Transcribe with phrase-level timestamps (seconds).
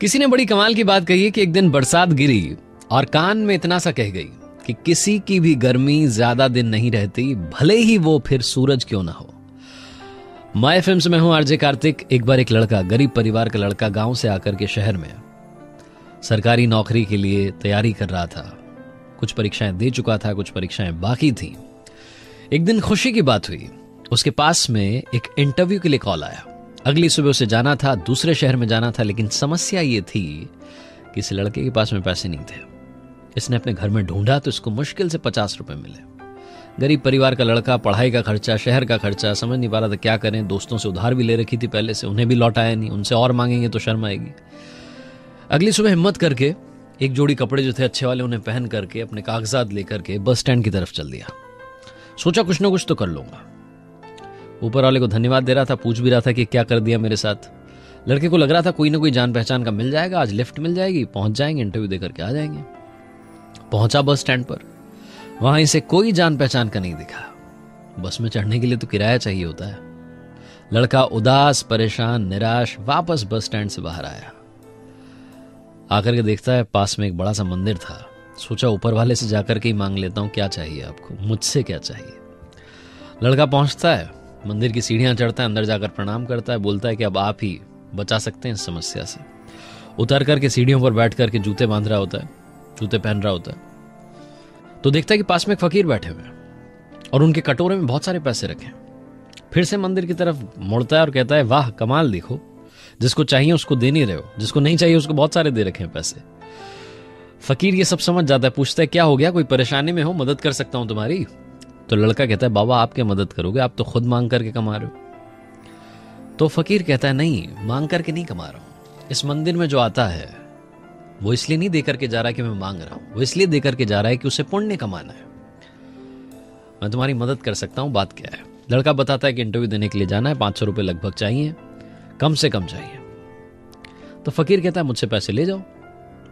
[0.00, 2.56] किसी ने बड़ी कमाल की बात कही है कि एक दिन बरसात गिरी
[2.90, 4.28] और कान में इतना सा कह गई
[4.66, 9.02] कि किसी की भी गर्मी ज़्यादा दिन नहीं रहती, भले ही वो फिर सूरज क्यों
[9.02, 9.34] ना हो।
[10.56, 14.14] माय फ़िल्म में हूँ आरजे कार्तिक, एक बार एक लड़का, गरीब परिवार का लड़का गाँव
[14.14, 15.12] से आकर के शहर में
[16.22, 18.58] सरकारी नौकरी के लिए तैयारी कर रहा था।
[19.20, 21.56] कुछ परीक्षाएँ दे चुका था, कुछ परीक्षाएँ बाकी थी।
[22.52, 23.68] एक दिन खुशी की बात हुई,
[24.12, 26.44] उसके पास में एक इंटरव्यू के लिए कॉल आया।
[26.86, 30.48] अगली सुबह उसे जाना था, दूसरे शहर में जाना था, लेकिन समस्या ये थी
[31.14, 32.60] कि इस लड़के के पास में पैसे नहीं थे।
[33.36, 36.08] इसने अपने घर में ढूंढा तो इसको मुश्किल से पचास रुपए मिले।
[36.80, 39.96] गरीब परिवार का लड़का, पढ़ाई का खर्चा, शहर का खर्चा, समझ नहीं पा रहा था
[39.96, 42.90] क्या करें। दोस्तों से उधार भी ले रखी थी पहले से, उन्हें भी लौटाया नहीं,
[42.90, 44.32] उनसे और मांगेंगे तो शर्म आएगी।
[45.50, 46.54] अगली सुबह हिम्मत करके
[47.02, 50.38] एक जोड़ी कपड़े जो थे अच्छे वाले उन्हें पहन करके, अपने कागजात लेकर के बस
[50.38, 51.26] स्टैंड की तरफ़ चल दिया।
[52.18, 53.49] सोचा कुछ ना कुछ तो कर लूँगा।
[54.62, 56.98] ऊपर वाले को धन्यवाद दे रहा था, पूछ भी रहा था कि क्या कर दिया
[56.98, 57.36] मेरे साथ।
[58.08, 60.58] लड़के को लग रहा था कोई ना कोई जान पहचान का मिल जाएगा, आज लिफ्ट
[60.58, 62.62] मिल जाएगी, पहुँच जाएँगे इंटरव्यू देकर के आ जाएँगे।
[63.72, 64.58] पहुँचा बस स्टैंड पर।
[65.42, 67.34] वहाँ इसे कोई जान पहचान का नहीं दिखा।
[68.02, 69.78] बस में चढ़ने के लिए तो किराया चाहिए होता है।
[70.72, 74.32] लड़का उदास, परेशान, निराश वापस बस स्टैंड से बाहर आया।
[75.90, 78.06] आकर के देखता है पास में एक बड़ा सा मंदिर था।
[78.38, 81.14] सोचा ऊपर वाले से जाकर के ही मांग लेता हूँ, क्या चाहिए आपको?
[81.20, 82.12] मुझसे क्या चाहिए?
[83.22, 86.96] लड़का पहुँचता है। मंदिर की सीढ़ियाँ चढ़ता है, अंदर जाकर प्रणाम करता है, बोलता है
[86.96, 87.60] कि अब आप ही
[87.94, 89.20] बचा सकते हैं इस समस्या से।
[89.98, 92.30] उतर करके सीढ़ियों पर बैठ करके जूते बाँध रहा होता है,
[92.80, 93.58] जूते पहन रहा होता है।
[94.84, 96.32] तो देखता है कि पास में एक फकीर बैठे हुए हैं
[97.12, 98.66] और उनके कटोरे में बहुत सारे पैसे रखे
[99.52, 102.40] फिर से मंदिर की तरफ़ मुड़ता है और कहता है, वाह, कमाल देखो,
[103.00, 105.84] जिसको चाहिए उसको दे नहीं रहे हो, जिसको नहीं चाहिए उसको बहुत सारे दे रखे
[105.84, 106.20] हैं पैसे।
[107.40, 110.12] फकीर ये सब समझ जाता है, पूछता है, क्या हो गया, कोई परेशानी में हो,
[110.12, 111.26] मदद कर सकता हूँ तुम्हारी?
[111.90, 114.76] तो लड़का कहता है, बाबा आप क्या मदद करोगे, आप तो खुद मांग करके कमा
[114.76, 114.92] रहे हो।
[116.38, 119.78] तो फकीर कहता है, नहीं, मांग करके नहीं कमा रहा हूँ। इस मंदिर में जो
[119.78, 120.36] आता है,
[121.22, 123.46] वो इसलिए नहीं देकर के जा रहा है कि मैं मांग रहा हूँ। वो इसलिए
[123.46, 125.24] देकर के जा रहा है कि उसे पुण्य कमाना है।
[126.82, 128.44] मैं तुम्हारी मदद कर सकता हूँ, बात क्या है?
[128.70, 131.54] लड़का बताता है कि इंटरव्यू देने के लिए जाना है, पाँच सौ रुपए लगभग चाहिए,
[132.20, 132.98] कम से कम चाहिए।
[134.24, 135.60] तो फकीर कहता है, मुझसे पैसे ले जाओ,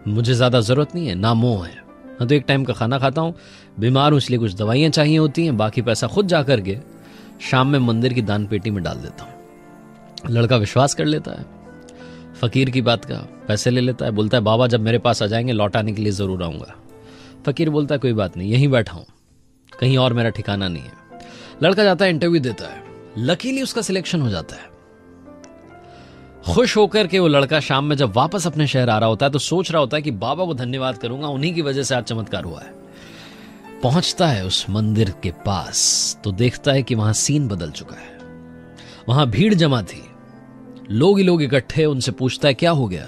[0.08, 1.87] मुझे ज़्यादा ज़रूरत नहीं है, ना मोह है।
[2.20, 3.34] मैं तो एक टाइम का खाना खाता हूँ।
[3.80, 6.78] बीमार हूँ, इसलिए कुछ दवाइयाँ चाहिए होती हैं, बाकी पैसा खुद जा करके
[7.50, 9.32] शाम में मंदिर की दान पेटी में डाल देता हूँ।
[10.30, 11.46] लड़का विश्वास कर लेता है।
[12.40, 13.16] फकीर की बात का
[13.48, 16.12] पैसे ले लेता है, बोलता है, बाबा, जब मेरे पास आ जाएँगे लौटाने के लिए
[16.12, 16.74] ज़रूर आऊँगा।
[17.46, 19.06] फकीर बोलता है, कोई बात नहीं, यहीं बैठा हूँ।
[19.80, 20.92] कहीं और मेरा ठिकाना नहीं है।
[21.62, 22.82] लड़का जाता है इंटरव्यू देता है।
[23.18, 24.77] लकीली उसका सिलेक्शन हो जाता है।
[26.48, 29.32] खुश होकर के वो लड़का शाम में जब वापस अपने शहर आ रहा होता है
[29.32, 32.04] तो सोच रहा होता है कि बाबा को धन्यवाद करूँगा, उन्हीं की वजह से आज
[32.04, 32.72] चमत्कार हुआ है।
[33.82, 38.16] पहुँचता है उस मंदिर के पास तो देखता है कि वहाँ सीन बदल चुका है।
[39.08, 40.02] वहाँ भीड़ जमा थी।
[40.90, 43.04] लोग ही लोग इकट्ठे, उनसे पूछता है, क्या हो गया?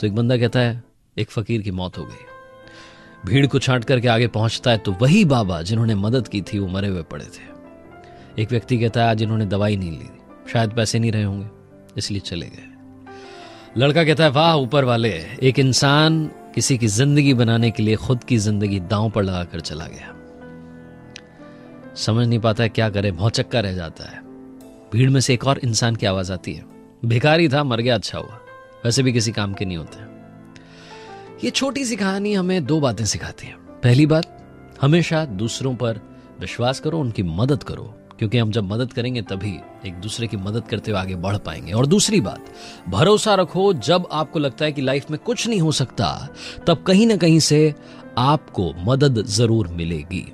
[0.00, 0.82] तो एक बंदा कहता है,
[1.16, 5.24] एक फकीर की मौत हो गई। भीड़ को छांट करके आगे पहुँचता है तो वही
[5.26, 9.22] बाबा जिन्होंने मदद की थी, वो मरे हुए पड़े थे। एक व्यक्ति कहता है, आज
[9.22, 10.10] इन्होंने दवाई नहीं ली,
[10.52, 11.57] शायद पैसे नहीं रहे होंगे।
[11.98, 12.64] इसलिए चले गए।
[13.76, 18.24] लड़का कहता है, वाह, ऊपर वाले, एक इंसान किसी की ज़िंदगी बनाने के लिए खुद
[18.24, 20.14] की ज़िंदगी दांव पर लगाकर चला गया।
[21.94, 24.20] समझ नहीं पाता है क्या करे भौचक्का रह जाता है।
[24.92, 26.64] भीड़ में से एक और इंसान की आवाज़ आती है।
[27.04, 28.40] भिखारी था, मर गया अच्छा हुआ।
[28.84, 30.08] वैसे भी किसी काम के नहीं होते।
[31.44, 34.48] ये छोटी सी कहानी हमें दो बातें सिखाती है। पहली बात,
[34.80, 36.00] हमेशा दूसरों पर
[36.40, 40.66] विश्वास करो, उनकी मदद करो। क्योंकि हम जब मदद करेंगे तभी एक दूसरे की मदद
[40.68, 42.44] करते हुए आगे बढ़ पाएँगे। और दूसरी बात,
[42.88, 46.28] भरोसा रखो, जब आपको लगता है कि लाइफ में कुछ नहीं हो सकता,
[46.66, 47.74] तब कहीं ना कहीं से
[48.18, 50.26] आपको मदद ज़रूर मिलेगी।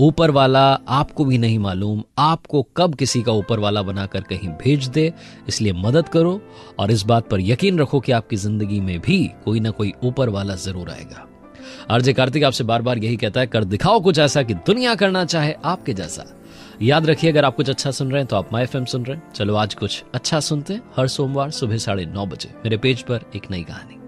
[0.00, 4.86] ऊपर वाला आपको भी नहीं मालूम, आपको कब किसी का ऊपर वाला बनाकर कहीं भेज
[4.88, 5.12] दे,
[5.48, 6.40] इसलिए मदद करो
[6.78, 10.28] और इस बात पर यकीन रखो कि आपकी ज़िंदगी में भी कोई ना कोई ऊपर
[10.28, 11.26] वाला ज़रूर आएगा।
[11.90, 15.24] आरजे कार्तिक आपसे बार बार यही कहता है, कर दिखाओ कुछ ऐसा कि दुनिया करना
[15.24, 16.24] चाहे आपके जैसा।
[16.82, 19.16] याद रखिए, अगर आप कुछ अच्छा सुन रहे हैं तो आप माई एफ़ सुन रहे
[19.16, 23.02] हैं। चलो, आज कुछ अच्छा सुनते हैं, हर सोमवार सुबह साढ़े नौ बजे। मेरे पेज
[23.02, 24.01] पर एक नई कहानी।